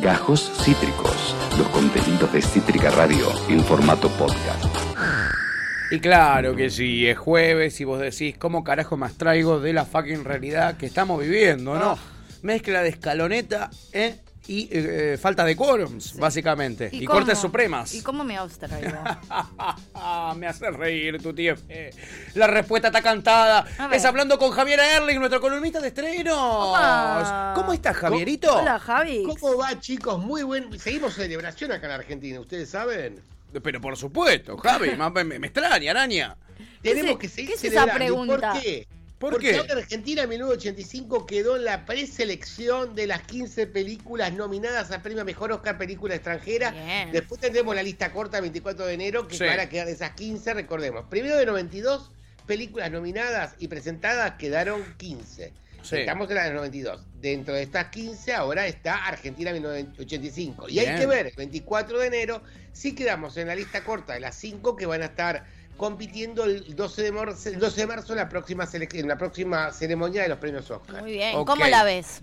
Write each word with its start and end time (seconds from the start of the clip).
Gajos 0.00 0.50
Cítricos, 0.64 1.36
los 1.58 1.68
contenidos 1.68 2.32
de 2.32 2.40
Cítrica 2.40 2.90
Radio 2.90 3.26
en 3.50 3.62
formato 3.62 4.08
podcast. 4.08 4.64
Y 5.90 6.00
claro 6.00 6.56
que 6.56 6.70
sí, 6.70 7.06
es 7.06 7.18
jueves 7.18 7.78
y 7.82 7.84
vos 7.84 8.00
decís, 8.00 8.38
¿cómo 8.38 8.64
carajo 8.64 8.96
más 8.96 9.18
traigo 9.18 9.60
de 9.60 9.74
la 9.74 9.84
fucking 9.84 10.24
realidad 10.24 10.78
que 10.78 10.86
estamos 10.86 11.20
viviendo, 11.20 11.74
no? 11.74 11.92
Oh. 11.92 11.98
Mezcla 12.40 12.82
de 12.82 12.88
escaloneta 12.88 13.68
¿eh? 13.92 14.16
Y 14.46 14.68
eh, 14.70 15.18
falta 15.20 15.44
de 15.44 15.54
quórums, 15.54 16.16
básicamente. 16.16 16.88
Y, 16.92 17.04
cortes 17.04 17.38
supremas. 17.38 17.94
¿Y 17.94 18.02
cómo 18.02 18.24
me 18.24 18.36
abstraigo? 18.36 18.98
me 20.36 20.46
hace 20.46 20.70
reír 20.70 21.22
tu 21.22 21.32
tío. 21.32 21.54
Eh, 21.68 21.90
La 22.34 22.46
respuesta 22.46 22.88
está 22.88 23.02
cantada. 23.02 23.66
Es 23.92 24.04
hablando 24.04 24.38
con 24.38 24.50
Javier 24.50 24.80
Erling, 24.80 25.18
nuestro 25.18 25.40
columnista 25.40 25.80
de 25.80 25.88
estrenos. 25.88 26.36
Opa. 26.36 27.52
¿Cómo 27.54 27.72
estás, 27.72 27.96
Javierito? 27.96 28.56
Hola, 28.56 28.78
Javi. 28.78 29.24
¿Cómo 29.24 29.58
va, 29.58 29.78
chicos? 29.78 30.18
Muy 30.18 30.42
buen. 30.42 30.78
Seguimos 30.78 31.14
celebración 31.14 31.72
acá 31.72 31.86
en 31.86 31.92
Argentina, 31.92 32.40
¿ustedes 32.40 32.70
saben? 32.70 33.20
Pero 33.62 33.80
por 33.80 33.96
supuesto, 33.96 34.56
Javi, 34.56 34.90
me, 35.14 35.38
me 35.38 35.46
extraña, 35.46 35.90
araña. 35.90 36.36
¿Qué 36.82 36.94
Tenemos 36.94 37.18
que 37.18 37.28
seguir 37.28 37.50
qué 37.50 37.54
es 37.54 37.64
esa 37.64 37.84
celebrando. 37.84 38.04
¿Y 38.04 38.08
pregunta? 38.08 38.52
¿Por 38.52 38.62
qué? 38.62 38.88
¿Por 39.20 39.32
Porque 39.34 39.50
qué? 39.50 39.58
ahora 39.58 39.74
Argentina 39.74 40.22
en 40.22 40.30
1985 40.30 41.26
quedó 41.26 41.56
en 41.56 41.64
la 41.64 41.84
preselección 41.84 42.94
de 42.94 43.06
las 43.06 43.20
15 43.20 43.66
películas 43.66 44.32
nominadas 44.32 44.90
a 44.92 45.02
premio 45.02 45.26
Mejor 45.26 45.52
Oscar 45.52 45.76
Película 45.76 46.14
Extranjera. 46.14 46.70
Bien. 46.70 47.12
Después 47.12 47.38
tendremos 47.38 47.74
la 47.74 47.82
lista 47.82 48.12
corta 48.12 48.40
24 48.40 48.86
de 48.86 48.94
enero, 48.94 49.28
que 49.28 49.36
Sí. 49.36 49.44
van 49.44 49.60
a 49.60 49.68
quedar 49.68 49.86
de 49.86 49.92
esas 49.92 50.12
15, 50.12 50.54
recordemos. 50.54 51.04
Primero 51.10 51.36
de 51.36 51.44
92 51.44 52.10
películas 52.46 52.90
nominadas 52.90 53.56
y 53.58 53.68
presentadas 53.68 54.36
quedaron 54.38 54.82
15. 54.96 55.52
Sí. 55.82 55.96
Estamos 55.96 56.30
en 56.30 56.36
la 56.36 56.44
de 56.44 56.54
92. 56.54 57.02
Dentro 57.20 57.52
de 57.54 57.62
estas 57.62 57.88
15 57.88 58.32
ahora 58.32 58.66
está 58.66 59.04
Argentina 59.06 59.52
1985. 59.52 60.70
Y 60.70 60.78
hay 60.78 60.98
que 60.98 61.04
ver, 61.06 61.26
el 61.26 61.34
24 61.36 61.98
de 61.98 62.06
enero, 62.06 62.42
si 62.72 62.94
quedamos 62.94 63.36
en 63.36 63.48
la 63.48 63.54
lista 63.54 63.84
corta 63.84 64.14
de 64.14 64.20
las 64.20 64.34
5 64.36 64.76
que 64.76 64.86
van 64.86 65.02
a 65.02 65.06
estar 65.06 65.44
compitiendo 65.80 66.44
el 66.44 66.76
12 66.76 67.02
de 67.04 67.10
marzo, 67.10 67.48
el 67.48 67.58
12 67.58 67.80
de 67.80 67.86
marzo 67.86 68.12
en 68.12 68.18
la 68.18 68.28
próxima 68.28 68.68
en 68.70 69.08
la 69.08 69.16
próxima 69.16 69.72
ceremonia 69.72 70.22
de 70.24 70.28
los 70.28 70.36
premios 70.38 70.70
Oscar. 70.70 71.00
Muy 71.00 71.12
bien. 71.12 71.42
¿Cómo 71.46 71.66
la 71.66 71.84
ves? 71.84 72.20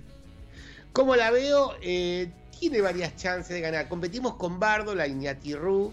Como 0.93 1.15
la 1.15 1.31
veo, 1.31 1.73
eh, 1.81 2.29
tiene 2.59 2.81
varias 2.81 3.15
chances 3.15 3.49
de 3.49 3.61
ganar. 3.61 3.87
Competimos 3.89 4.35
con 4.35 4.59
Bardo, 4.59 4.93
la 4.93 5.07
Iñatirru, 5.07 5.91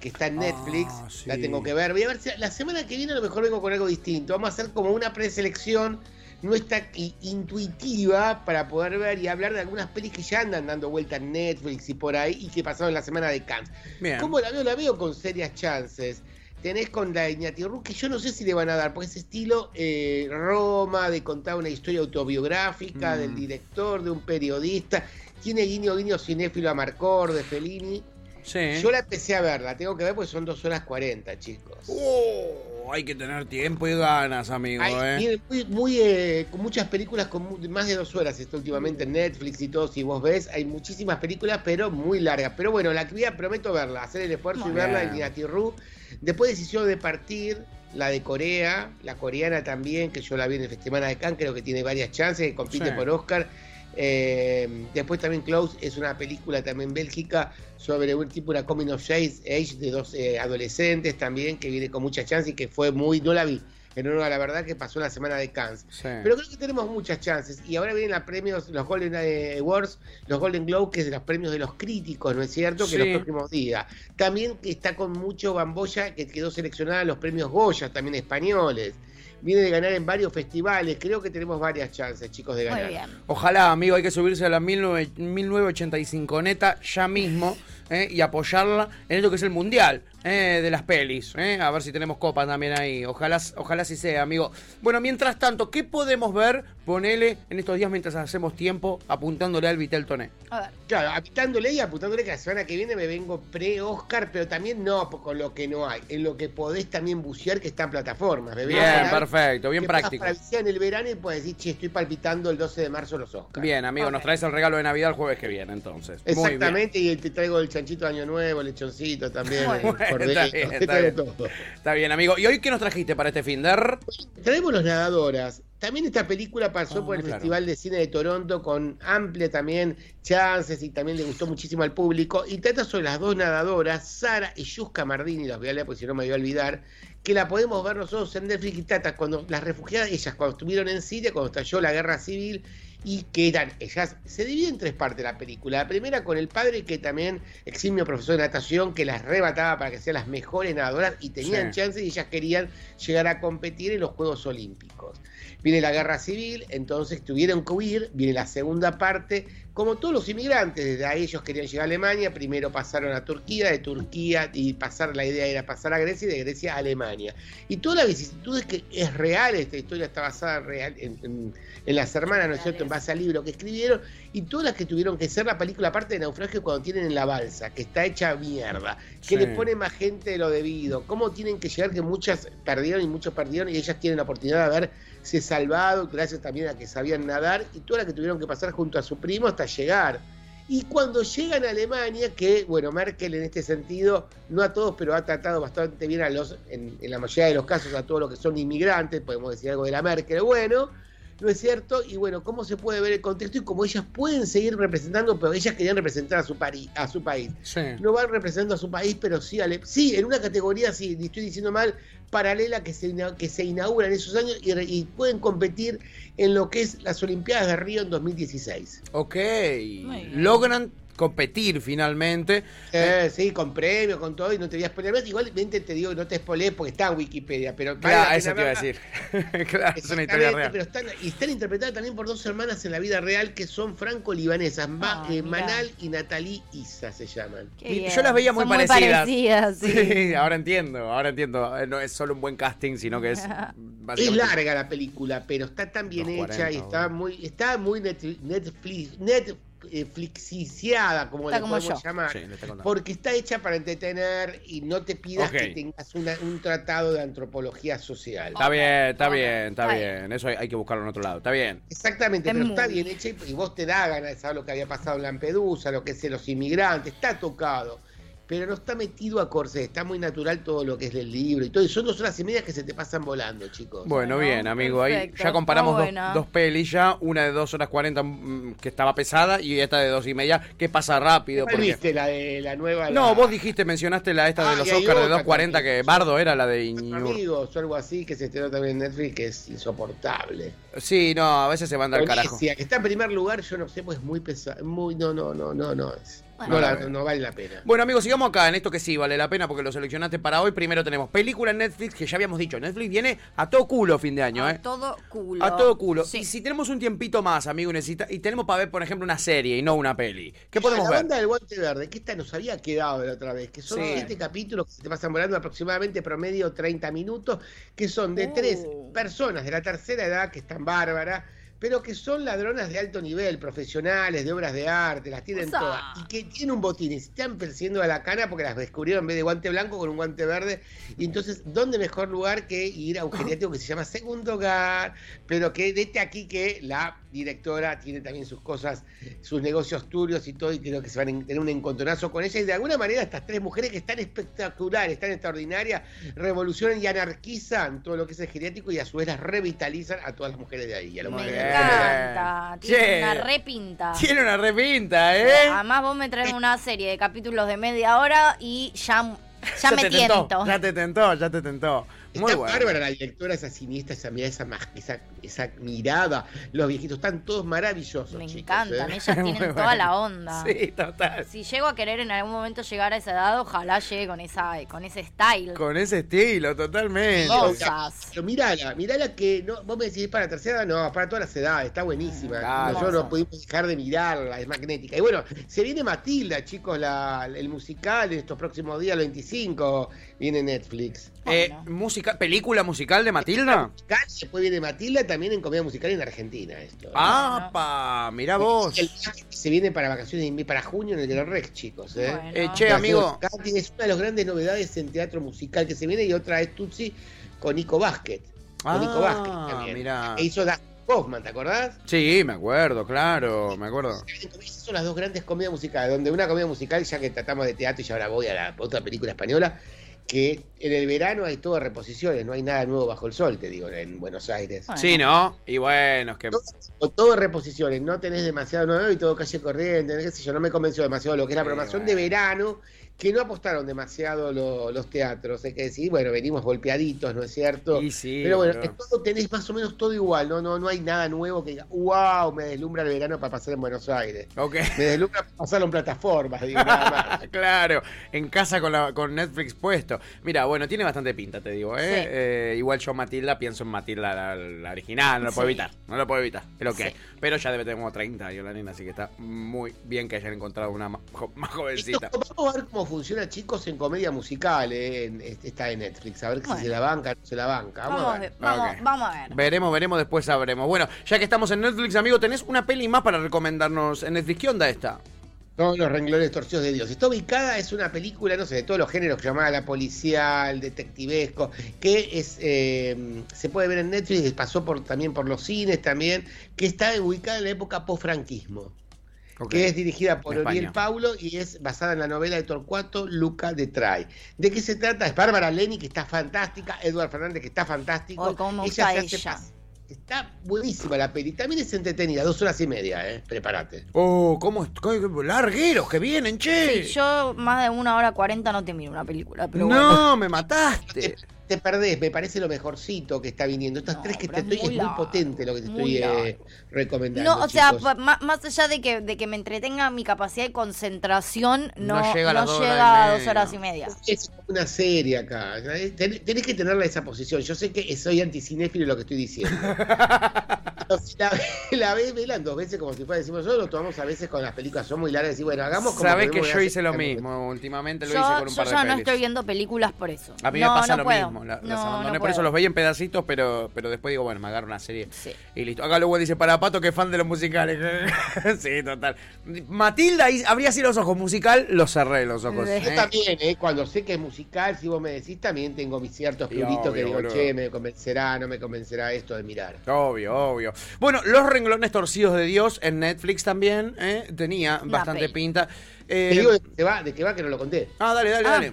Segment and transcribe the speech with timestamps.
[0.00, 0.92] que está en Ah, Netflix.
[1.08, 1.22] sí.
[1.26, 1.92] La tengo que ver.
[1.92, 4.32] Voy a ver si la semana que viene a lo mejor vengo con algo distinto.
[4.32, 6.00] Vamos a hacer como una preselección
[6.42, 6.88] nuestra
[7.22, 11.30] intuitiva para poder ver y hablar de algunas pelis que ya andan dando vuelta en
[11.30, 13.70] Netflix y por ahí y que pasaron la semana de Cannes.
[14.00, 14.18] Bien.
[14.18, 14.64] ¿Cómo la veo?
[14.64, 16.22] La veo con serias chances.
[16.64, 19.18] Tenés con la Iñatirru, que yo no sé si le van a dar, porque ese
[19.18, 23.18] estilo eh, Roma, de contar una historia autobiográfica Mm.
[23.18, 25.04] del director, de un periodista.
[25.42, 28.02] Tiene guiño guiño cinéfilo a Marcor, de Fellini.
[28.42, 28.80] Sí.
[28.80, 31.76] Yo la empecé a ver, la tengo que ver porque son dos horas 40, chicos.
[31.86, 35.40] Oh, hay que tener tiempo y ganas, amigo, Hay- ¿eh?
[35.48, 39.60] muy, muy, eh, con muchas películas con más de dos horas está últimamente en Netflix
[39.60, 42.52] y todo, si vos ves, hay muchísimas películas, pero muy largas.
[42.56, 45.16] Pero bueno, la que voy a, prometo verla, hacer el esfuerzo Muy y verla en
[45.16, 45.74] Inatirru.
[46.20, 50.62] Después decisión de partir, la de Corea, la coreana también, que yo la vi en
[50.62, 52.90] el Festival de Cannes, creo que tiene varias chances, que compite Sí.
[52.96, 53.48] por Oscar.
[53.96, 59.02] Eh, después también Close es una película también bélgica sobre un tipo, una coming of
[59.10, 62.92] age, age de dos eh, adolescentes también, que viene con mucha chance y que fue
[62.92, 63.60] muy, no la vi,
[63.94, 65.86] en honor a la verdad que pasó la semana de Cannes.
[65.90, 66.02] Sí.
[66.02, 67.62] Pero creo que tenemos muchas chances.
[67.68, 71.22] Y ahora vienen los premios, los Golden eh, Awards, los Golden Globe, que es los
[71.22, 72.86] premios de los críticos, ¿no es cierto?
[72.86, 72.92] Sí.
[72.92, 73.86] Que los próximos días.
[74.16, 78.94] También que está con mucho Bamboya, que quedó seleccionada los premios Goya, también españoles.
[79.40, 80.96] Viene de ganar en varios festivales.
[80.98, 82.84] Creo que tenemos varias chances, chicos, de ganar.
[82.84, 83.10] Muy bien.
[83.26, 87.56] Ojalá, amigo, hay que subirse a la 19 1985 neta ya mismo
[87.90, 88.08] ¿eh?
[88.10, 90.60] y apoyarla en esto que es el mundial ¿eh?
[90.62, 91.34] de las pelis.
[91.36, 91.58] ¿eh?
[91.60, 93.04] A ver si tenemos copa también ahí.
[93.04, 94.50] Ojalá, ojalá sí sea, amigo.
[94.82, 96.64] Bueno, mientras tanto, ¿qué podemos ver?
[96.84, 100.30] Ponele en estos días mientras hacemos tiempo apuntándole al Vitel Toné.
[100.50, 100.70] A ver.
[100.86, 105.08] Claro, apuntándole y apuntándole que la semana que viene me vengo pre-Oscar, pero también no
[105.08, 108.54] con lo que no hay, en lo que podés también bucear que está en plataformas.
[108.54, 110.24] Bien, ganar perfecto, bien práctico.
[110.24, 113.62] en el verano y puedes decir, che, estoy palpitando el 12 de marzo los Oscars.
[113.62, 116.22] Bien, amigo, nos traes el regalo de Navidad el jueves que viene, entonces.
[116.26, 116.46] Muy bien.
[116.46, 120.40] Exactamente, y te traigo el chanchito de Año Nuevo, el lechoncito también, Muy el cordero,
[120.42, 121.14] Está bien.
[121.74, 122.38] Está bien, amigo.
[122.38, 123.98] ¿Y hoy qué nos trajiste para este Finder?
[124.42, 125.62] Traemos los nadadoras.
[125.84, 127.34] También esta película pasó Ah, por el claro.
[127.36, 131.92] Festival de Cine de Toronto con amplia también chances y también le gustó muchísimo al
[131.92, 132.42] público.
[132.48, 136.00] Y trata sobre las dos nadadoras, Sara y Yuska Mardini, las voy a leer porque
[136.00, 136.82] si no me voy a olvidar,
[137.22, 140.88] que la podemos ver nosotros en Netflix y trata cuando las refugiadas, ellas cuando estuvieron
[140.88, 142.64] en Siria, cuando estalló la guerra civil,
[143.06, 145.76] y que eran, ellas, se divide en tres partes la película.
[145.76, 149.90] La primera con el padre, que también eximio profesor de natación, que las rebataba para
[149.90, 151.80] que sean las mejores nadadoras y tenían Sí.
[151.82, 152.70] chances y ellas querían
[153.06, 155.20] llegar a competir en los Juegos Olímpicos.
[155.62, 160.28] Viene la guerra civil, entonces tuvieron que huir, viene la segunda parte, como todos los
[160.28, 164.74] inmigrantes, desde ahí ellos querían llegar a Alemania, primero pasaron a Turquía, de Turquía y
[164.74, 167.34] pasar, la idea era pasar a Grecia y de Grecia a Alemania.
[167.66, 171.18] Y toda la vicisitud es que es real, esta historia está basada en, real, en,
[171.22, 171.54] en-
[171.86, 174.00] en las hermanas, ¿no es cierto?, en base al libro que escribieron,
[174.32, 177.14] y todas las que tuvieron que ser la película parte de naufragio cuando tienen en
[177.14, 179.36] la balsa, que está hecha mierda, que Sí.
[179.36, 183.08] le pone más gente de lo debido, cómo tienen que llegar, que muchas perdieron y
[183.08, 184.90] muchos perdieron, y ellas tienen la oportunidad de
[185.24, 188.72] haberse salvado, gracias también a que sabían nadar, y todas las que tuvieron que pasar
[188.72, 190.20] junto a su primo hasta llegar.
[190.68, 195.14] Y cuando llegan a Alemania, que bueno, Merkel en este sentido, no a todos, pero
[195.14, 198.20] ha tratado bastante bien a los, en, en la mayoría de los casos, a todos
[198.20, 200.90] los que son inmigrantes, podemos decir algo de la Merkel, bueno,
[201.40, 202.02] ¿no es cierto?
[202.06, 205.52] Y bueno, ¿cómo se puede ver el contexto y cómo ellas pueden seguir representando, pero
[205.52, 207.50] ellas querían representar a su, pari- a su país?
[207.62, 207.80] Sí.
[208.00, 211.42] No van representando a su país, pero sí, ale- sí, en una categoría, sí, estoy
[211.44, 211.94] diciendo mal,
[212.30, 216.00] paralela que se, que se inaugura en esos años y, re- y pueden competir
[216.36, 219.02] en lo que es las Olimpiadas de Río en 2016.
[219.12, 219.36] Ok.
[220.32, 222.64] Logran competir finalmente.
[222.92, 225.26] Eh, sí, con premios, con todo, y no te voy a spoiler más.
[225.26, 228.60] Igualmente te digo que no te spoilees porque está en Wikipedia, pero Claro, eso te
[228.60, 228.98] iba a decir.
[229.70, 230.70] claro, es una historia real.
[230.72, 233.96] Pero están, y están interpretadas también por dos hermanas en la vida real que son
[233.96, 235.42] franco-libanesas, Ma- Ay, eh.
[235.42, 237.68] Manal y Natalie Isa se llaman.
[237.80, 239.20] Y yo las veía muy Son parecidas.
[239.20, 239.92] parecidas, sí.
[239.92, 241.78] Sí, ahora entiendo, ahora entiendo.
[241.78, 243.42] Eh, No es solo un buen casting, sino que es.
[244.18, 248.00] Es larga la película, pero está tan bien hecha y 40, está muy, está muy
[248.00, 249.18] net- Netflix,
[249.90, 252.08] Netflixiciada, como Está le como podemos yo.
[252.08, 252.32] llamar.
[252.32, 252.40] Sí.
[252.82, 257.22] Porque está hecha para entretener y no te pidas que tengas una- un tratado de
[257.22, 258.52] antropología social.
[258.52, 260.32] Está bien, está bien, está está bien.
[260.32, 261.38] Eso hay, hay que buscarlo en otro lado.
[261.38, 261.82] Está bien.
[261.90, 264.56] Exactamente, Es pero muy está bien hecha y, y vos te da ganas de saber
[264.56, 268.00] lo que había pasado en Lampedusa, lo que es los inmigrantes, está tocado,
[268.46, 271.64] pero no está metido a corsé, está muy natural todo lo que es el libro
[271.64, 271.82] y todo.
[271.82, 274.06] Y son dos horas y media que se te pasan volando, chicos.
[274.06, 275.02] Bueno, Bueno, bien, amigo.
[275.02, 277.16] Ahí ya comparamos dos, dos pelis ya.
[277.20, 280.60] Una de dos horas cuarenta mm, que estaba pesada y esta de dos y media
[280.76, 281.64] que pasa rápido.
[281.64, 281.86] ¿Cuál Porque...
[281.88, 283.10] viste la de la nueva?
[283.10, 285.96] No, la- vos dijiste, mencionaste la esta Ah, de los Oscars de 240 también.
[285.96, 287.16] que Bardo era la de Iñur.
[287.16, 290.72] amigos o algo así que se estrenó también en Netflix que es insoportable.
[290.98, 292.58] Sí, no, a veces se manda al carajo.
[292.58, 295.54] Que está en primer lugar, yo no sé, pues es muy pesado, muy no no
[295.54, 296.44] no no no es.
[296.56, 296.74] Bueno.
[296.74, 297.82] no, la- no vale la pena.
[297.84, 300.62] Bueno, amigos, sigamos acá en esto que sí vale la pena porque lo seleccionaste para
[300.62, 300.70] hoy.
[300.72, 304.34] Primero tenemos película en Netflix, que ya habíamos dicho, Netflix viene a todo culo fin
[304.36, 304.78] de año, A ¿eh?
[304.82, 305.64] todo culo.
[305.64, 306.24] A todo culo.
[306.24, 306.38] Sí.
[306.38, 309.24] Y si tenemos un tiempito más, amigo, y necesita, y tenemos para ver, por ejemplo,
[309.24, 311.18] una serie y no una peli, ¿qué podemos la ver?
[311.20, 314.10] banda del guante verde, que esta nos había quedado la otra vez, que son Sí.
[314.14, 317.58] siete capítulos que se te pasan volando aproximadamente promedio 30 minutos,
[317.96, 318.52] que son de Uh.
[318.54, 321.42] tres personas de la tercera edad que están bárbaras,
[321.84, 325.80] pero que son ladronas de alto nivel, profesionales, de obras de arte, las tienen Usa.
[325.80, 328.74] todas, y que tienen un botín y se están persiguiendo a la cana porque las
[328.74, 330.80] descubrieron en vez de guante blanco con un guante verde,
[331.18, 335.12] y entonces, ¿dónde mejor lugar que ir a un geriátrico que se llama Segundo Hogar?
[335.46, 339.02] Pero que desde aquí que la directora tiene también sus cosas,
[339.42, 342.44] sus negocios turbios y todo, y creo que se van a tener un encontronazo con
[342.44, 342.60] ella.
[342.60, 346.02] Y de alguna manera estas tres mujeres que están espectaculares, están extraordinarias,
[346.34, 350.20] revolucionan y anarquizan todo lo que es el geriátrico y a su vez las revitalizan
[350.24, 351.08] a todas las mujeres de ahí.
[351.08, 351.32] y a los
[351.80, 352.78] Encanta.
[352.80, 353.22] Tiene Che.
[353.22, 354.12] una repinta.
[354.18, 355.68] Tiene una repinta, ¿eh?
[355.68, 359.36] Además, vos me traes una serie de capítulos de media hora y ya,
[359.80, 360.46] ya, me te tiento.
[360.46, 362.06] tentó, ya te tentó, ya te tentó.
[362.34, 362.72] Muy Está bueno.
[362.74, 364.66] bárbara la directora, esa siniestra, esa mirada, esa,
[364.96, 366.46] esa, esa mirada.
[366.72, 368.32] Los viejitos están todos maravillosos.
[368.34, 369.16] Me chicos, encantan, ¿eh?
[369.16, 369.74] ellas Muy tienen bueno.
[369.74, 370.64] toda la onda.
[370.64, 371.44] Sí, total.
[371.46, 374.72] Si llego a querer en algún momento llegar a esa edad, ojalá llegue con esa
[374.88, 375.74] con ese style.
[375.74, 377.48] Con ese estilo, totalmente.
[377.48, 378.28] Cosas.
[378.30, 381.46] Pero mirala, mirala que no, vos me decís para la tercera edad, no, para todas
[381.46, 382.58] las edades, está buenísima.
[382.60, 382.92] Claro.
[382.92, 385.16] Nosotros no pudimos dejar de mirarla, es magnética.
[385.16, 390.10] Y bueno, se viene Matilda, chicos, la- el musical en estos próximos días, el 25,
[390.38, 391.30] viene Netflix.
[391.46, 391.84] Eh, Bueno.
[391.90, 393.88] música, ¿Película musical de Matilda?
[393.88, 396.80] Musical, Después viene Matilda también en comedia musical en Argentina.
[396.80, 397.10] Esto.
[397.14, 398.96] Ah, pa, mira vos.
[398.98, 399.10] El
[399.48, 402.16] se viene para vacaciones para junio en el Gran Rex, chicos.
[402.16, 402.30] ¿eh?
[402.30, 402.50] Bueno.
[402.54, 403.38] Eh, che, amigo.
[403.64, 406.74] Es una de las grandes novedades en teatro musical que se viene y otra es
[406.74, 407.12] Tutsi
[407.58, 408.40] con Nico Vázquez.
[408.82, 409.98] Con Nico Vázquez Ah, también.
[409.98, 410.34] mirá.
[410.36, 411.96] Que hizo Dustin Hoffman, ¿te acordás?
[412.06, 414.24] Sí, me acuerdo, claro, me acuerdo.
[414.26, 417.74] Esas son las dos grandes comedias musicales, donde una comedia musical, ya que tratamos de
[417.74, 419.78] teatro y ya ahora voy a la otra película española,
[420.26, 423.68] que en el verano hay todo reposiciones, no hay nada nuevo bajo el sol, te
[423.68, 424.86] digo, en Buenos Aires.
[424.86, 425.00] Bueno.
[425.00, 425.58] Sí, ¿no?
[425.66, 426.50] Y bueno, es que...
[427.14, 430.70] Todo, reposiciones, no tenés demasiado nuevo y todo calle corriente, qué sé yo, no me
[430.70, 432.16] convenció demasiado lo que es la programación bueno.
[432.16, 432.80] de verano,
[433.16, 437.54] que no apostaron demasiado lo- los teatros, hay que decir, bueno, venimos golpeaditos, ¿no es
[437.54, 438.02] cierto?
[438.02, 441.00] Y sí, Pero bueno, todo, tenés más o menos todo igual, no, no, no hay
[441.00, 444.48] nada nuevo que diga, wow, me deslumbra el verano para pasar en Buenos Aires.
[444.56, 444.74] Ok.
[444.98, 447.48] Me deslumbra para pasarlo en plataformas, digo, nada más.
[447.50, 448.02] claro,
[448.32, 450.18] en casa con, la, con Netflix puesto.
[450.42, 452.00] Mira, bueno, tiene bastante pinta, te digo, ¿eh?
[452.22, 452.28] Sí.
[452.28, 455.72] Eh, igual yo Matilda pienso en Matilda la, la original, no lo puedo Sí.
[455.72, 457.08] evitar, no lo puedo evitar, es lo que Sí.
[457.10, 457.14] hay.
[457.40, 460.34] Pero ya debe tener como 30 años la nena, así que está muy bien que
[460.36, 462.30] hayan encontrado una más, jo- más Esto, jovencita.
[462.32, 466.50] vamos a ver cómo funciona, chicos, en comedia musical, eh, en, esta de Netflix, a
[466.50, 468.08] ver si se la banca o no se la banca.
[468.08, 469.02] Vamos, Vamos, a ver.
[469.02, 469.54] vamos, a ver.
[469.54, 470.86] Veremos, veremos, después sabremos.
[470.86, 474.60] Bueno, ya que estamos en Netflix, amigo, ¿tenés una peli más para recomendarnos en Netflix?
[474.60, 475.20] ¿Qué onda esta?
[475.76, 477.10] Son los renglones torcidos de Dios.
[477.10, 480.78] Está ubicada, es una película, no sé, de todos los géneros que llamaba la policial,
[480.78, 486.00] detectivesco, que es eh, se puede ver en Netflix, pasó por, también por los cines
[486.00, 486.44] también,
[486.76, 488.92] que está ubicada en la época post-franquismo.
[489.70, 490.90] Que es dirigida por Oriel.
[490.92, 494.26] Paulo y es basada en la novela de Torcuato Luca de Tray.
[494.58, 495.26] ¿De qué se trata?
[495.26, 498.46] Es Bárbara Leni, que está fantástica, Eduard Fernández, que está fantástico.
[498.48, 499.52] Ay, cómo se hace ella.
[499.52, 499.70] pas-
[500.06, 501.52] Está buenísima la peli.
[501.52, 503.42] También es entretenida, dos horas y media, ¿eh?
[503.48, 504.04] Prepárate.
[504.12, 504.86] Oh, ¿cómo?
[505.42, 507.04] Largueros que vienen, che.
[507.04, 510.36] Sí, yo más de una hora cuarenta no te miro una película, pero no, bueno.
[510.36, 511.36] me mataste.
[511.66, 514.00] te perdés, me parece lo mejorcito que está viniendo.
[514.00, 516.58] Estas No, tres que te estoy, es muy potente lo que te estoy eh,
[516.90, 517.56] recomendando.
[517.56, 518.16] No, o sea, chicos.
[518.16, 522.50] más allá de que, de que me entretenga mi capacidad de concentración, No no, llega
[522.50, 523.50] a no dos horas y llega a dos media.
[523.50, 524.08] horas y media.
[524.26, 525.74] Es una serie acá.
[526.16, 527.60] Ten- Tenés que tenerla esa posición.
[527.62, 529.76] Yo sé que soy anticinéfilo lo que estoy diciendo.
[531.22, 531.52] Si la,
[531.92, 534.62] la ves, velan dos veces como si fuera decimos nosotros lo tomamos a veces con
[534.62, 537.68] las películas son muy largas y bueno, hagamos como Sabes que yo hice lo mismo.
[537.68, 539.18] Últimamente lo Yo, hice con un yo par de ya no pelis.
[539.18, 540.54] estoy viendo películas por eso.
[540.62, 541.50] A mí no, me pasa no lo puedo.
[541.50, 541.53] mismo.
[541.62, 544.42] La- las No, abandoné no por eso los veía en pedacitos, pero, pero después digo,
[544.44, 545.28] bueno, me agarro una serie.
[545.30, 545.52] Sí.
[545.74, 546.02] Y listo.
[546.02, 547.98] Acá luego dice para Pato que es fan de los musicales.
[548.80, 549.36] sí, total.
[549.88, 551.36] Matilda ahí abrí así los ojos.
[551.36, 552.86] Musical, los cerré los ojos.
[552.86, 553.12] Yo ¿eh?
[553.14, 553.76] también, ¿eh?
[553.78, 557.18] cuando sé que es musical, si vos me decís, también tengo mis ciertos obvio, que
[557.20, 557.52] digo, boludo.
[557.52, 559.96] che, me convencerá, no me convencerá esto de mirar.
[560.06, 560.92] Obvio, obvio.
[561.20, 564.44] Bueno, Los renglones torcidos de Dios en Netflix también ¿eh?
[564.56, 565.52] tenía Una bastante peli.
[565.52, 565.88] pinta.
[566.26, 568.08] Te Eh, digo de qué va, de qué va que no lo conté.
[568.18, 568.70] ah, dale, dale, Ah.
[568.70, 568.92] dale.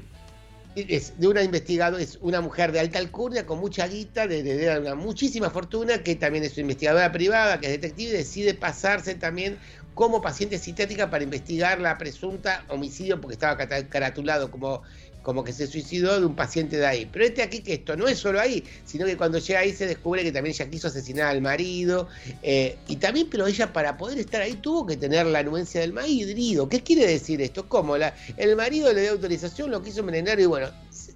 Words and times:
Es 0.73 1.17
de 1.19 1.27
una 1.27 1.43
investigadora, 1.43 2.01
es 2.01 2.17
una 2.21 2.39
mujer 2.39 2.71
de 2.71 2.79
alta 2.79 2.97
alcurnia 2.97 3.45
con 3.45 3.59
mucha 3.59 3.87
guita, 3.87 4.25
de, 4.25 4.41
de- 4.41 4.79
una 4.79 4.95
muchísima 4.95 5.49
fortuna, 5.49 6.01
que 6.01 6.15
también 6.15 6.45
es 6.45 6.53
una 6.55 6.61
investigadora 6.61 7.11
privada, 7.11 7.59
que 7.59 7.65
es 7.67 7.73
detective, 7.73 8.09
y 8.11 8.13
decide 8.13 8.53
pasarse 8.53 9.15
también 9.15 9.59
como 9.93 10.21
paciente 10.21 10.57
psiquiátrica 10.59 11.09
para 11.09 11.25
investigar 11.25 11.81
la 11.81 11.97
presunta 11.97 12.65
homicidio, 12.69 13.19
porque 13.19 13.33
estaba 13.33 13.57
caratulado 13.89 14.49
como, 14.49 14.81
como 15.21 15.43
que 15.43 15.53
se 15.53 15.67
suicidó 15.67 16.19
de 16.19 16.25
un 16.25 16.35
paciente 16.35 16.77
de 16.77 16.85
ahí. 16.85 17.09
Pero 17.11 17.25
este 17.25 17.41
aquí 17.43 17.59
que 17.59 17.73
esto 17.73 17.95
no 17.95 18.07
es 18.07 18.17
solo 18.17 18.39
ahí, 18.39 18.63
sino 18.85 19.05
que 19.05 19.17
cuando 19.17 19.37
llega 19.37 19.59
ahí 19.59 19.71
se 19.73 19.87
descubre 19.87 20.23
que 20.23 20.31
también 20.31 20.55
ella 20.55 20.69
quiso 20.69 20.87
asesinar 20.87 21.27
al 21.27 21.41
marido, 21.41 22.07
eh, 22.43 22.77
y 22.87 22.97
también, 22.97 23.27
pero 23.29 23.47
ella 23.47 23.71
para 23.73 23.97
poder 23.97 24.19
estar 24.19 24.41
ahí 24.41 24.53
tuvo 24.53 24.85
que 24.85 24.97
tener 24.97 25.25
la 25.25 25.39
anuencia 25.39 25.81
del 25.81 25.93
marido. 25.93 26.67
¿Qué 26.69 26.81
quiere 26.81 27.07
decir 27.07 27.41
esto? 27.41 27.67
¿Cómo? 27.67 27.97
La, 27.97 28.15
el 28.37 28.55
marido 28.55 28.91
le 28.93 29.01
dio 29.01 29.11
autorización, 29.11 29.71
lo 29.71 29.81
quiso 29.81 29.99
envenenar 30.01 30.39
y 30.39 30.45
bueno, 30.45 30.69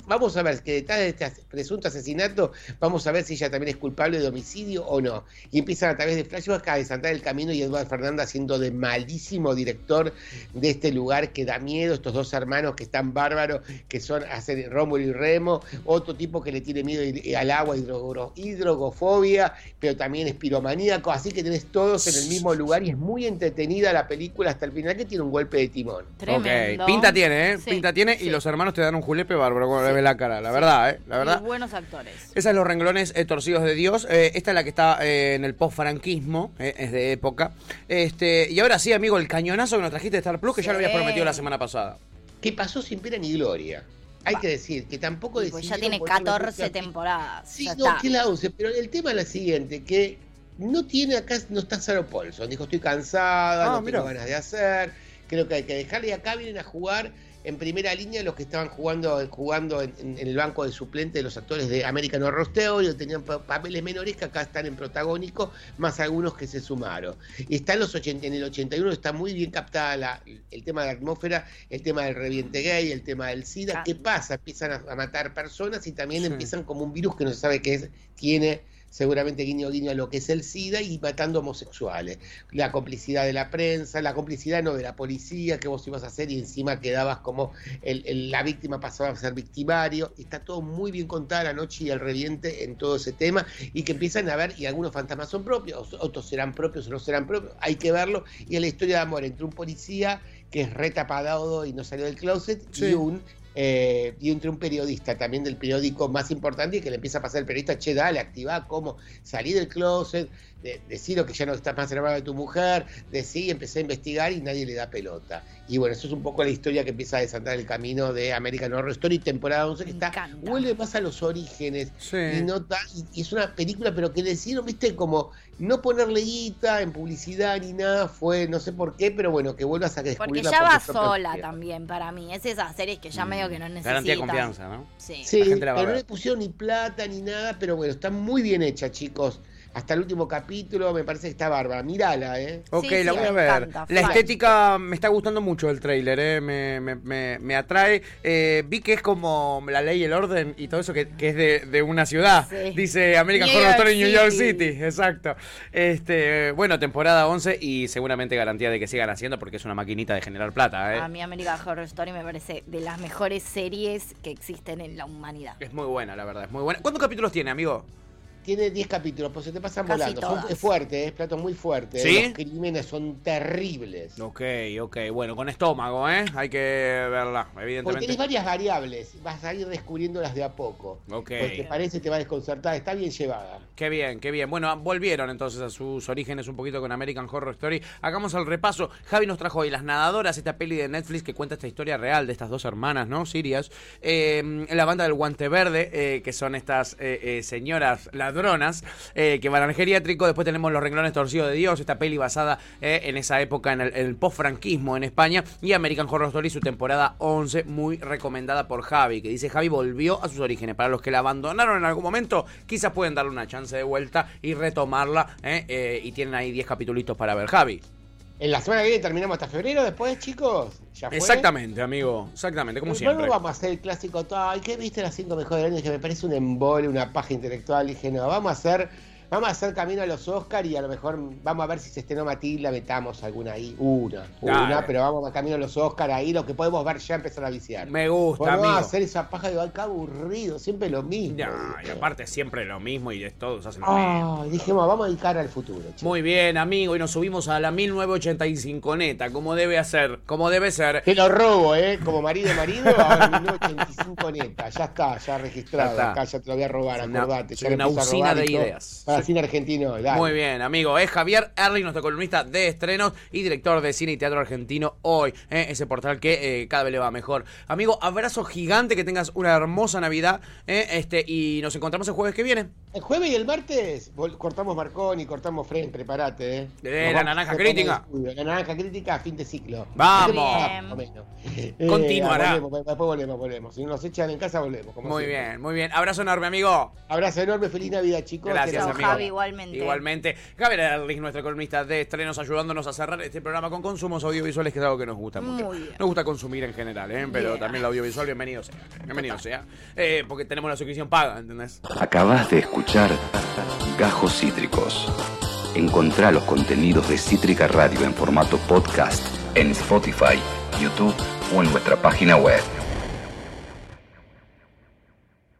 vamos 0.07 0.35
a 0.37 0.43
ver 0.43 0.61
que 0.61 0.73
detrás 0.73 0.99
de 0.99 1.09
este 1.09 1.31
presunto 1.49 1.87
asesinato, 1.87 2.51
vamos 2.79 3.05
a 3.07 3.11
ver 3.11 3.23
si 3.23 3.33
ella 3.33 3.49
también 3.49 3.69
es 3.69 3.77
culpable 3.77 4.19
de 4.19 4.27
homicidio 4.27 4.85
o 4.85 5.01
no. 5.01 5.23
Y 5.51 5.59
empiezan 5.59 5.89
a 5.91 5.97
través 5.97 6.15
de 6.15 6.25
flashbacks 6.25 6.67
a 6.67 6.75
desantar 6.77 7.11
el 7.11 7.21
camino 7.21 7.51
y 7.51 7.61
Eduardo 7.61 7.89
Fernández 7.89 8.25
haciendo 8.25 8.59
de 8.59 8.71
malísimo 8.71 9.53
director 9.55 10.13
de 10.53 10.69
este 10.69 10.91
lugar 10.91 11.29
que 11.31 11.45
da 11.45 11.59
miedo, 11.59 11.93
estos 11.95 12.13
dos 12.13 12.31
hermanos 12.33 12.75
que 12.75 12.83
están 12.83 13.13
bárbaros, 13.13 13.61
que 13.87 13.99
son 13.99 14.23
hacen 14.23 14.69
Rómulo 14.69 15.03
y 15.03 15.11
Remo, 15.11 15.61
otro 15.85 16.15
tipo 16.15 16.41
que 16.41 16.51
le 16.51 16.61
tiene 16.61 16.83
miedo 16.83 17.03
y- 17.03 17.33
al 17.35 17.51
agua, 17.51 17.75
hidrogo- 17.77 18.31
hidrogofobia, 18.35 19.53
pero 19.79 19.95
también 19.95 20.27
es 20.27 20.33
piromaníaco, 20.35 21.11
así 21.11 21.31
que 21.31 21.43
tenés 21.43 21.65
todos 21.65 22.07
en 22.07 22.15
el 22.23 22.29
mismo 22.29 22.53
lugar 22.53 22.83
y 22.83 22.89
es 22.89 22.97
muy 22.97 23.25
entretenida 23.25 23.93
la 23.93 24.07
película 24.07 24.51
hasta 24.51 24.65
el 24.65 24.71
final 24.71 24.95
que 24.95 25.05
tiene 25.05 25.23
un 25.23 25.31
golpe 25.31 25.57
de 25.57 25.67
timón. 25.69 26.05
Tremendo. 26.17 26.83
Ok, 26.83 26.87
pinta 26.87 27.13
tiene, 27.13 27.51
¿eh? 27.53 27.57
Sí, 27.57 27.69
pinta 27.71 27.93
tiene 27.93 28.17
sí. 28.17 28.25
y 28.27 28.29
los 28.29 28.45
hermanos 28.45 28.73
te 28.73 28.81
dan 28.81 28.95
un 28.95 29.01
julepe 29.01 29.33
bárbaro 29.35 29.65
Sí. 29.65 29.71
Ves 29.95 30.03
la 30.03 30.15
cara, 30.17 30.41
la 30.41 30.51
verdad, 30.51 30.89
¿eh? 30.91 30.99
La 31.07 31.17
verdad. 31.17 31.41
Y 31.41 31.45
buenos 31.45 31.73
actores. 31.73 32.13
Esa 32.35 32.49
es 32.51 32.55
los 32.55 32.65
renglones 32.67 33.13
eh, 33.15 33.25
torcidos 33.25 33.63
de 33.63 33.73
Dios. 33.73 34.05
Eh, 34.09 34.31
esta 34.35 34.51
es 34.51 34.55
la 34.55 34.63
que 34.63 34.69
está 34.69 34.97
eh, 35.01 35.33
en 35.35 35.43
el 35.45 35.55
post-franquismo, 35.55 36.53
eh, 36.59 36.73
es 36.77 36.91
de 36.91 37.11
época. 37.13 37.51
Este, 37.87 38.47
y 38.51 38.59
ahora 38.59 38.77
sí, 38.79 38.93
amigo, 38.93 39.17
el 39.17 39.27
cañonazo 39.27 39.77
que 39.77 39.81
nos 39.81 39.91
trajiste 39.91 40.17
de 40.17 40.19
Star 40.19 40.39
Plus, 40.39 40.55
que 40.55 40.61
ya 40.61 40.71
lo 40.71 40.77
habías 40.77 40.91
prometido 40.91 41.25
la 41.25 41.33
semana 41.33 41.57
pasada. 41.57 41.97
que 42.41 42.51
pasó 42.51 42.81
sin 42.81 42.99
pena 42.99 43.17
ni 43.17 43.33
gloria. 43.33 43.83
Hay 44.23 44.35
que 44.37 44.47
decir 44.49 44.85
que 44.85 44.97
tampoco 44.97 45.41
pues 45.51 45.67
ya 45.67 45.77
tiene 45.77 45.99
ponerle 45.99 46.23
14 46.25 46.63
mucha- 46.63 46.71
temporadas. 46.73 47.49
Sí, 47.51 47.65
ya 47.65 47.75
no, 47.75 47.85
está. 47.87 48.01
que 48.01 48.09
la 48.09 48.25
11, 48.27 48.49
pero 48.51 48.69
el 48.69 48.89
tema 48.89 49.11
es 49.11 49.15
la 49.17 49.25
siguiente, 49.25 49.83
que 49.83 50.17
no 50.57 50.85
tiene 50.85 51.15
acá, 51.17 51.37
no 51.49 51.59
está 51.59 51.79
Sarah 51.79 52.03
Paulson. 52.03 52.49
Dijo, 52.49 52.63
estoy 52.63 52.79
cansada, 52.79 53.65
Ah, 53.65 53.69
no 53.75 53.81
mira. 53.81 53.99
tengo 53.99 54.07
ganas 54.13 54.25
de 54.25 54.33
hacer, 54.35 54.91
creo 55.27 55.47
que 55.47 55.55
hay 55.55 55.63
que 55.63 55.75
dejarle. 55.75 56.07
Y 56.07 56.11
acá 56.11 56.35
vienen 56.35 56.57
a 56.57 56.63
jugar 56.63 57.11
en 57.45 57.57
primera 57.57 57.93
línea 57.95 58.23
los 58.23 58.35
que 58.35 58.43
estaban 58.43 58.67
jugando, 58.69 59.25
jugando 59.29 59.81
en, 59.81 59.93
en- 59.99 60.17
en 60.19 60.27
el 60.27 60.35
banco 60.35 60.65
de 60.65 60.71
suplente 60.71 61.19
de 61.19 61.23
los 61.23 61.37
actores 61.37 61.69
de 61.69 61.85
American 61.85 62.21
Horror 62.23 62.47
Story, 62.47 62.93
tenían 62.95 63.23
pa- 63.23 63.41
papeles 63.45 63.81
menores 63.83 64.15
que 64.17 64.25
acá 64.25 64.41
están 64.41 64.65
en 64.65 64.75
protagónico, 64.75 65.51
más 65.77 65.99
algunos 65.99 66.35
que 66.35 66.47
se 66.47 66.59
sumaron. 66.59 67.15
Y 67.47 67.55
está 67.55 67.73
en 67.73 67.79
los 67.79 67.93
80, 67.95 68.25
en 68.27 68.33
el 68.33 68.43
81 68.43 68.91
está 68.91 69.13
muy 69.13 69.33
bien 69.33 69.51
captada 69.51 69.95
la- 69.97 70.21
el 70.51 70.63
tema 70.63 70.81
de 70.81 70.87
la 70.87 70.93
atmósfera, 70.93 71.47
el 71.69 71.81
tema 71.81 72.03
del 72.05 72.15
reviente 72.15 72.61
gay, 72.61 72.91
el 72.91 73.03
tema 73.03 73.27
del 73.27 73.45
SIDA. 73.45 73.79
Ah. 73.79 73.83
¿Qué 73.85 73.95
pasa? 73.95 74.35
Empiezan 74.35 74.71
a, 74.71 74.83
a 74.89 74.95
matar 74.95 75.33
personas 75.33 75.85
y 75.87 75.91
también 75.91 76.23
Sí. 76.23 76.27
empiezan 76.27 76.63
como 76.63 76.83
un 76.83 76.93
virus 76.93 77.15
que 77.15 77.23
no 77.25 77.29
se 77.31 77.37
sabe 77.39 77.61
qué 77.61 77.73
es, 77.75 77.89
tiene 78.15 78.61
seguramente 78.95 79.43
guiño 79.43 79.69
guiño 79.69 79.91
a 79.91 79.93
lo 79.93 80.09
que 80.09 80.17
es 80.17 80.29
el 80.29 80.41
SIDA 80.41 80.81
y 80.81 80.97
matando 80.99 81.39
homosexuales. 81.39 82.17
La 82.51 82.71
complicidad 82.71 83.25
de 83.25 83.33
la 83.33 83.49
prensa, 83.49 84.01
la 84.01 84.13
complicidad 84.13 84.63
no 84.63 84.73
de 84.73 84.83
la 84.83 84.95
policía, 84.95 85.59
que 85.59 85.67
vos 85.67 85.85
ibas 85.85 86.03
a 86.03 86.07
hacer 86.07 86.31
y 86.31 86.39
encima 86.39 86.79
quedabas 86.79 87.17
como 87.17 87.51
el- 87.81 88.03
el- 88.05 88.31
la 88.31 88.41
víctima 88.41 88.79
pasaba 88.79 89.09
a 89.09 89.15
ser 89.17 89.33
victimario. 89.33 90.13
Está 90.17 90.39
todo 90.39 90.61
muy 90.61 90.91
bien 90.91 91.07
contada 91.07 91.43
la 91.43 91.53
noche 91.53 91.83
y 91.83 91.89
el 91.89 91.99
reviente 91.99 92.63
en 92.63 92.77
todo 92.77 92.95
ese 92.95 93.11
tema 93.11 93.45
y 93.73 93.83
que 93.83 93.91
empiezan 93.91 94.29
a 94.29 94.37
ver 94.37 94.53
y 94.57 94.65
algunos 94.65 94.93
fantasmas 94.93 95.27
son 95.29 95.43
propios, 95.43 95.93
otros 95.99 96.29
serán 96.29 96.53
propios 96.53 96.87
o 96.87 96.91
no 96.91 96.99
serán 96.99 97.27
propios, 97.27 97.51
hay 97.59 97.75
que 97.75 97.91
verlo. 97.91 98.23
Y 98.47 98.55
es 98.55 98.61
la 98.61 98.67
historia 98.67 98.95
de 98.95 99.01
amor 99.01 99.25
entre 99.25 99.43
un 99.43 99.51
policía 99.51 100.21
que 100.51 100.61
es 100.61 100.73
retapadado 100.73 101.65
y 101.65 101.73
no 101.73 101.83
salió 101.83 102.05
del 102.05 102.15
closet 102.15 102.63
Sí. 102.71 102.85
y 102.85 102.93
un 102.93 103.21
eh, 103.55 104.15
y 104.19 104.31
entre 104.31 104.49
un 104.49 104.59
periodista 104.59 105.17
también 105.17 105.43
del 105.43 105.55
periódico 105.57 106.09
más 106.09 106.29
importante 106.29 106.77
y 106.77 106.81
que 106.81 106.89
le 106.89 106.97
empieza 106.97 107.19
a 107.19 107.21
pasar 107.21 107.39
el 107.39 107.45
periodista, 107.45 107.79
che, 107.79 107.93
dale, 107.93 108.19
activá 108.19 108.67
cómo 108.67 108.97
salir 109.23 109.55
del 109.55 109.69
closet, 109.69 110.29
de, 110.61 110.81
que 111.25 111.33
ya 111.33 111.45
no 111.45 111.53
estás 111.53 111.77
más 111.77 111.91
enamorado 111.91 112.17
de 112.17 112.23
tu 112.23 112.33
mujer, 112.33 112.85
decir, 113.11 113.51
empecé 113.51 113.79
a 113.79 113.81
investigar 113.83 114.31
y 114.31 114.41
nadie 114.41 114.65
le 114.65 114.73
da 114.73 114.89
pelota. 114.89 115.45
Y 115.67 115.77
bueno, 115.77 115.93
eso 115.93 116.07
es 116.07 116.13
un 116.13 116.21
poco 116.21 116.43
la 116.43 116.49
historia 116.49 116.83
que 116.83 116.89
empieza 116.89 117.17
a 117.17 117.21
desantar 117.21 117.57
el 117.57 117.65
camino 117.65 118.13
de 118.13 118.33
American 118.33 118.73
Horror 118.73 118.91
Story, 118.91 119.19
temporada 119.19 119.67
11, 119.67 119.85
que 119.85 119.91
Me 119.91 119.95
está, 119.95 120.07
encanta. 120.07 120.49
vuelve 120.51 120.73
más 120.75 120.95
a 120.95 121.01
los 121.01 121.23
orígenes. 121.23 121.91
Sí. 121.97 122.17
Y, 122.17 122.41
no 122.43 122.65
y- 123.13 123.21
es 123.21 123.31
una 123.31 123.55
película, 123.55 123.93
pero 123.93 124.11
que 124.11 124.23
decidieron, 124.23 124.65
viste, 124.65 124.95
como 124.95 125.31
no 125.57 125.81
ponerle 125.81 126.21
guita 126.21 126.81
en 126.81 126.91
publicidad 126.91 127.59
ni 127.61 127.73
nada, 127.73 128.07
fue 128.07 128.47
no 128.47 128.59
sé 128.59 128.73
por 128.73 128.97
qué, 128.97 129.11
pero 129.11 129.31
bueno, 129.31 129.55
que 129.55 129.63
vuelvas 129.63 129.93
a 129.93 129.95
Porque 129.95 130.09
descubrirla 130.09 130.51
ya 130.51 130.59
por 130.59 130.67
va 130.67 130.79
sola 130.79 131.37
también 131.39 131.87
para 131.87 132.11
mí. 132.11 132.33
Es 132.33 132.45
esas 132.45 132.75
series 132.75 132.99
que 132.99 133.09
ya 133.09 133.25
medio 133.25 133.47
que 133.49 133.59
no 133.59 133.69
necesitan. 133.69 133.91
Garantía 133.93 134.13
de 134.13 134.19
confianza, 134.19 134.67
¿no? 134.67 134.85
Sí. 134.97 135.23
Sí, 135.23 135.39
La 135.39 135.45
gente 135.45 135.65
la 135.65 135.73
va 135.73 135.79
a 135.79 135.81
pero 135.81 135.91
no 135.91 135.97
le 135.97 136.03
pusieron 136.03 136.39
ni 136.39 136.49
plata 136.49 137.07
ni 137.07 137.21
nada, 137.21 137.57
pero 137.59 137.75
bueno, 137.75 137.93
está 137.93 138.09
muy 138.09 138.41
bien 138.41 138.61
hecha, 138.63 138.91
chicos. 138.91 139.39
Hasta 139.75 139.93
el 139.93 139.99
último 139.99 140.25
capítulo 140.27 140.93
me 140.93 141.03
parece 141.03 141.27
que 141.27 141.31
está 141.31 141.49
bárbara. 141.49 141.83
Mírala, 141.83 142.39
¿eh? 142.39 142.63
Ok, 142.71 142.85
Sí, 142.85 143.03
la 143.03 143.11
sí, 143.11 143.17
voy 143.19 143.27
a 143.27 143.31
ver. 143.31 143.63
encanta, 143.63 143.85
la 143.89 144.01
estética 144.01 144.77
me 144.79 144.95
está 144.95 145.09
gustando 145.09 145.41
mucho 145.41 145.69
el 145.69 145.81
tráiler, 145.81 146.17
¿eh? 146.19 146.39
me, 146.41 146.79
me, 146.79 146.95
me, 146.95 147.39
me 147.39 147.55
atrae. 147.57 148.01
Eh, 148.23 148.63
vi 148.67 148.79
que 148.79 148.93
es 148.93 149.01
como 149.01 149.61
la 149.69 149.81
ley 149.81 149.99
y 149.99 150.03
el 150.05 150.13
orden 150.13 150.55
y 150.57 150.69
todo 150.69 150.79
eso 150.79 150.93
que, 150.93 151.09
que 151.09 151.29
es 151.29 151.35
de, 151.35 151.59
de 151.59 151.81
una 151.81 152.05
ciudad. 152.05 152.47
Sí. 152.49 152.71
Dice 152.73 153.17
American 153.17 153.49
Horror 153.49 153.69
Story 153.71 153.97
New 153.97 154.09
York 154.09 154.31
City. 154.31 154.45
City, 154.71 154.83
exacto. 154.83 155.35
Este, 155.73 156.51
bueno, 156.51 156.79
temporada 156.79 157.27
11 157.27 157.57
y 157.59 157.89
seguramente 157.89 158.35
garantía 158.37 158.69
de 158.69 158.79
que 158.79 158.87
sigan 158.87 159.09
haciendo 159.09 159.37
porque 159.39 159.57
es 159.57 159.65
una 159.65 159.75
maquinita 159.75 160.13
de 160.15 160.21
generar 160.21 160.53
plata, 160.53 160.95
¿eh? 160.95 160.99
A 160.99 161.09
mí 161.09 161.21
American 161.21 161.59
Horror 161.67 161.83
Story 161.83 162.13
me 162.13 162.23
parece 162.23 162.63
de 162.65 162.79
las 162.79 162.97
mejores 162.99 163.43
series 163.43 164.15
que 164.23 164.31
existen 164.31 164.79
en 164.79 164.95
la 164.95 165.03
humanidad. 165.03 165.55
Es 165.59 165.73
muy 165.73 165.85
buena, 165.85 166.15
la 166.15 166.23
verdad, 166.23 166.45
es 166.45 166.51
muy 166.51 166.63
buena. 166.63 166.79
¿Cuántos 166.81 167.01
capítulos 167.01 167.31
tiene, 167.33 167.51
amigo? 167.51 167.83
Tiene 168.45 168.69
10 168.69 168.87
capítulos, 168.87 169.31
pues 169.33 169.45
se 169.45 169.51
te 169.51 169.59
pasan 169.59 169.87
Casi 169.87 169.99
volando. 170.13 170.21
Son- 170.21 170.51
es 170.51 170.57
fuerte, 170.59 171.05
es 171.05 171.11
plato 171.13 171.35
muy 171.37 171.53
fuerte. 171.55 171.99
¿Sí? 171.99 172.23
Los 172.25 172.33
crímenes 172.33 172.85
son 172.85 173.15
terribles. 173.23 174.19
Ok, 174.19 174.41
ok, 174.81 174.97
bueno, 175.11 175.35
con 175.35 175.49
estómago, 175.49 176.07
¿eh? 176.09 176.25
Hay 176.35 176.47
que 176.49 176.57
verla, 177.09 177.45
Porque 177.51 177.63
evidentemente. 177.63 178.01
tenés 178.05 178.17
varias 178.17 178.45
variables, 178.45 179.13
vas 179.23 179.43
a 179.43 179.53
ir 179.53 179.65
descubriéndolas 179.67 180.35
de 180.35 180.43
a 180.43 180.49
poco. 180.55 180.99
Ok. 181.11 181.27
Pues 181.39 181.57
te 181.57 181.63
parece, 181.63 181.99
te 181.99 182.09
va 182.09 182.17
a 182.17 182.19
desconcertar, 182.19 182.75
está 182.75 182.93
bien 182.93 183.09
llevada. 183.09 183.59
Qué 183.75 183.89
bien, 183.89 184.19
qué 184.19 184.29
bien. 184.31 184.49
Bueno, 184.49 184.75
volvieron 184.77 185.29
entonces 185.29 185.61
a 185.61 185.69
sus 185.69 186.07
orígenes 186.07 186.47
un 186.47 186.55
poquito 186.55 186.79
con 186.81 186.91
American 186.91 187.27
Horror 187.29 187.53
Story. 187.55 187.81
Hagamos 188.01 188.33
el 188.35 188.45
repaso. 188.45 188.89
Javi 189.05 189.25
nos 189.25 189.37
trajo 189.39 189.59
hoy 189.59 189.69
Las 189.69 189.83
Nadadoras, 189.83 190.37
esta 190.37 190.55
peli 190.57 190.75
de 190.75 190.87
Netflix 190.87 191.23
que 191.23 191.33
cuenta 191.33 191.55
esta 191.55 191.67
historia 191.67 191.97
real 191.97 192.27
de 192.27 192.33
estas 192.33 192.49
dos 192.49 192.63
hermanas, 192.65 193.07
¿no? 193.07 193.25
Sirias. 193.25 193.71
Eh, 194.01 194.65
la 194.69 194.85
banda 194.85 195.03
del 195.03 195.13
Guante 195.13 195.49
Verde, 195.49 195.89
eh, 195.93 196.21
que 196.21 196.31
son 196.31 196.53
estas 196.55 196.93
eh, 196.99 197.19
eh, 197.39 197.43
señoras 197.43 198.09
ladronas 198.35 198.83
eh, 199.15 199.39
que 199.41 199.49
van 199.49 199.63
al 199.63 199.73
geriátrico. 199.73 200.25
Después 200.25 200.45
tenemos 200.45 200.71
Los 200.71 200.81
renglones 200.81 201.13
torcidos 201.13 201.49
de 201.49 201.55
Dios, 201.55 201.79
esta 201.79 201.97
peli 201.97 202.17
basada 202.17 202.59
eh, 202.81 203.01
en 203.03 203.17
esa 203.17 203.41
época, 203.41 203.73
en 203.73 203.81
el, 203.81 203.93
el 203.95 204.15
post-franquismo 204.15 204.97
en 204.97 205.03
España. 205.03 205.43
Y 205.61 205.73
American 205.73 206.07
Horror 206.09 206.27
Story, 206.27 206.49
su 206.49 206.59
temporada 206.59 207.15
11, 207.19 207.63
muy 207.65 207.97
recomendada 207.97 208.67
por 208.67 208.81
Javi, 208.81 209.21
que 209.21 209.29
dice 209.29 209.49
Javi 209.49 209.67
volvió 209.67 210.23
a 210.23 210.29
sus 210.29 210.39
orígenes. 210.39 210.75
Para 210.75 210.89
los 210.89 211.01
que 211.01 211.11
la 211.11 211.19
abandonaron 211.19 211.77
en 211.77 211.85
algún 211.85 212.03
momento, 212.03 212.45
quizás 212.65 212.91
pueden 212.91 213.15
darle 213.15 213.31
una 213.31 213.47
chance 213.47 213.75
de 213.75 213.83
vuelta 213.83 214.29
y 214.41 214.53
retomarla. 214.53 215.37
eh, 215.43 215.65
eh, 215.67 216.01
y 216.03 216.11
tienen 216.11 216.35
ahí 216.35 216.51
10 216.51 216.65
capítulos 216.65 216.95
para 217.17 217.35
ver, 217.35 217.47
Javi. 217.47 217.81
En 218.37 218.51
la 218.51 218.59
semana 218.59 218.81
que 218.81 218.89
viene 218.89 219.01
terminamos 219.01 219.35
hasta 219.35 219.47
febrero, 219.47 219.83
después, 219.83 220.19
chicos. 220.19 220.73
¿Ya 220.93 221.07
fue? 221.07 221.17
Exactamente, 221.17 221.81
amigo. 221.81 222.29
Exactamente, 222.33 222.81
como 222.81 222.93
siempre. 222.93 223.17
luego 223.17 223.31
vamos 223.31 223.49
a 223.49 223.51
hacer 223.51 223.71
el 223.71 223.79
clásico, 223.79 224.25
ay, 224.31 224.59
¿qué 224.59 224.75
viste 224.75 225.01
las 225.01 225.15
cinco 225.15 225.37
mejores 225.37 225.63
del 225.63 225.73
año? 225.73 225.81
Que 225.81 225.89
me 225.89 225.99
parece 225.99 226.25
un 226.25 226.33
embole, 226.33 226.89
una 226.89 227.13
paja 227.13 227.33
intelectual. 227.33 227.87
dije, 227.87 228.11
no, 228.11 228.27
vamos 228.27 228.49
a 228.49 228.53
hacer, 228.53 228.89
vamos 229.29 229.49
a 229.49 229.51
hacer 229.51 229.73
camino 229.73 230.01
a 230.01 230.05
los 230.05 230.27
Oscar 230.27 230.65
y 230.65 230.75
a 230.75 230.81
lo 230.81 230.87
mejor 230.87 231.19
vamos 231.43 231.63
a 231.63 231.67
ver 231.67 231.79
si 231.79 231.89
se 231.89 232.01
estrenó 232.01 232.25
Matilda, 232.25 232.71
metamos 232.71 233.23
alguna 233.23 233.53
ahí, 233.53 233.75
una, 233.79 234.25
una, 234.41 234.69
Dale. 234.69 234.87
pero 234.87 235.01
vamos 235.01 235.27
a 235.27 235.31
camino 235.31 235.55
a 235.55 235.59
los 235.59 235.75
Oscar 235.77 236.11
ahí, 236.11 236.33
lo 236.33 236.45
que 236.45 236.53
podemos 236.53 236.83
ver 236.83 236.97
ya 236.97 237.15
empezar 237.15 237.45
a 237.45 237.49
viciar. 237.49 237.89
Me 237.89 238.09
gusta, 238.09 238.55
vamos 238.55 238.67
a 238.67 238.79
hacer 238.79 239.01
esa 239.01 239.29
paja 239.29 239.49
de 239.49 239.71
qué 239.71 239.81
aburrido, 239.81 240.59
siempre 240.59 240.89
lo 240.89 241.03
mismo. 241.03 241.37
Ya, 241.37 241.75
y 241.85 241.89
aparte 241.89 242.27
siempre 242.27 242.65
lo 242.65 242.79
mismo 242.79 243.11
y 243.11 243.19
de 243.19 243.31
todos 243.31 243.65
hacen 243.65 243.81
lo 243.81 243.87
mismo. 243.87 244.41
Ay, 244.43 244.49
dijimos, 244.49 244.87
vamos 244.87 245.05
a 245.05 245.09
dedicar 245.09 245.37
al 245.37 245.49
futuro. 245.49 245.81
chicos. 245.87 246.03
Muy 246.03 246.21
bien, 246.21 246.57
amigo, 246.57 246.95
y 246.95 246.99
nos 246.99 247.11
subimos 247.11 247.47
a 247.47 247.59
la 247.59 247.71
1985 247.71 248.97
neta, 248.97 249.29
como 249.31 249.55
debe 249.55 249.77
hacer, 249.77 250.19
como 250.25 250.49
debe 250.49 250.71
ser. 250.71 251.01
Te 251.03 251.15
lo 251.15 251.29
robo, 251.29 251.75
¿eh? 251.75 251.99
Como 252.03 252.21
marido 252.21 252.53
marido, 252.55 252.89
ahora 252.97 253.27
1985 253.39 254.31
neta. 254.31 254.69
Ya 254.69 254.85
está, 254.85 255.17
ya 255.17 255.37
registrado. 255.37 255.89
Ya 255.89 255.91
está. 255.91 256.11
Acá 256.11 256.23
ya 256.23 256.39
te 256.39 256.47
lo 256.47 256.55
voy 256.55 256.63
a 256.63 256.67
robar, 256.67 257.01
acordate. 257.01 257.55
ya 257.55 257.67
una 257.67 257.83
lo 257.85 257.89
empiezo 257.89 257.99
a 257.99 258.13
usina 258.13 258.35
de 258.35 258.45
todo. 258.45 258.61
ideas. 258.61 259.03
Para 259.15 259.25
cine 259.25 259.39
argentino, 259.39 259.91
dale. 260.01 260.19
Muy 260.19 260.31
bien, 260.33 260.61
amigo. 260.61 260.97
Es 260.97 261.09
Javier 261.09 261.51
Erling, 261.55 261.83
nuestro 261.83 262.01
columnista 262.01 262.43
de 262.43 262.67
estrenos 262.67 263.13
y 263.31 263.43
director 263.43 263.81
de 263.81 263.93
cine 263.93 264.13
y 264.13 264.17
teatro 264.17 264.39
argentino 264.39 264.95
hoy. 265.01 265.33
¿eh? 265.49 265.67
Ese 265.69 265.85
portal 265.87 266.19
que 266.19 266.61
eh, 266.61 266.67
cada 266.67 266.83
vez 266.83 266.91
le 266.91 266.99
va 266.99 267.11
mejor. 267.11 267.45
Amigo, 267.67 267.97
abrazo 268.01 268.43
gigante, 268.43 268.95
que 268.95 269.03
tengas 269.03 269.31
una 269.35 269.53
hermosa 269.55 269.99
Navidad. 270.01 270.41
¿eh? 270.67 270.87
Este, 270.91 271.23
y 271.27 271.59
nos 271.61 271.75
encontramos 271.75 272.07
el 272.07 272.13
jueves 272.13 272.35
que 272.35 272.43
viene. 272.43 272.67
El 272.93 273.01
jueves 273.01 273.29
y 273.29 273.35
el 273.35 273.45
martes 273.45 274.11
cortamos 274.37 274.75
Marconi, 274.75 275.25
cortamos 275.25 275.67
Fren, 275.67 275.91
prepárate, 275.91 276.59
¿eh? 276.59 276.67
Eh, 276.83 277.11
la 277.13 277.23
naranja 277.25 277.55
crítica. 277.57 278.05
La 278.13 278.43
naranja 278.43 278.75
crítica 278.75 279.15
a 279.15 279.19
fin 279.19 279.35
de 279.35 279.43
ciclo. 279.43 279.85
Vamos. 279.95 280.91
O 280.91 280.95
menos. 280.95 281.25
Eh, 281.57 281.87
Continuará. 281.87 282.53
volvemos, 282.59 282.85
después 282.85 282.97
volvemos, 282.97 283.37
volvemos. 283.37 283.75
Si 283.75 283.83
no 283.83 283.89
nos 283.89 284.03
echan 284.03 284.29
en 284.29 284.37
casa, 284.39 284.61
volvemos. 284.61 284.93
como 284.93 285.09
Muy 285.09 285.23
siempre. 285.25 285.47
bien, 285.47 285.61
muy 285.61 285.73
bien. 285.75 285.91
Abrazo 285.93 286.21
enorme, 286.23 286.47
amigo. 286.47 286.91
Abrazo 287.07 287.41
enorme, 287.41 287.69
feliz 287.69 287.91
Navidad, 287.91 288.23
chicos. 288.23 288.51
Gracias, 288.51 288.83
amigo. 288.83 289.04
Javi, 289.05 289.25
igualmente. 289.25 289.77
Igualmente. 289.77 290.35
Javier 290.57 291.19
nuestro 291.19 291.43
columnista 291.43 291.83
de 291.83 292.01
estrenos, 292.01 292.37
ayudándonos 292.37 292.85
a 292.87 292.93
cerrar 292.93 293.21
este 293.21 293.41
programa 293.41 293.69
con 293.69 293.81
consumos 293.81 294.23
audiovisuales, 294.23 294.73
que 294.73 294.79
es 294.79 294.85
algo 294.85 294.97
que 294.97 295.05
nos 295.05 295.17
gusta 295.17 295.41
mucho. 295.41 295.65
Muy 295.65 295.77
bien. 295.77 295.95
Nos 295.97 296.07
gusta 296.07 296.23
consumir 296.23 296.63
en 296.63 296.73
general, 296.73 297.11
¿eh? 297.11 297.27
pero 297.31 297.57
también 297.57 297.81
el 297.81 297.85
audiovisual, 297.85 298.25
bienvenido 298.25 298.63
sea. 298.63 298.75
Bienvenido 299.03 299.39
sea. 299.39 299.63
Eh, 299.95 300.23
porque 300.27 300.45
tenemos 300.45 300.69
la 300.69 300.75
suscripción 300.75 301.09
paga, 301.09 301.39
¿entendés? 301.39 301.81
Acabas 301.99 302.49
de 302.49 302.59
escuchar 302.59 303.11
Gajos 303.97 304.39
Cítricos. 304.39 305.11
Encontrá 305.75 306.31
los 306.31 306.43
contenidos 306.43 307.09
de 307.09 307.17
Cítrica 307.17 307.67
Radio 307.67 308.03
en 308.03 308.13
formato 308.13 308.57
podcast 308.59 309.35
en 309.55 309.71
Spotify, 309.71 310.37
YouTube 310.79 311.15
o 311.55 311.63
en 311.63 311.71
nuestra 311.71 311.95
página 311.95 312.35
web. 312.35 312.84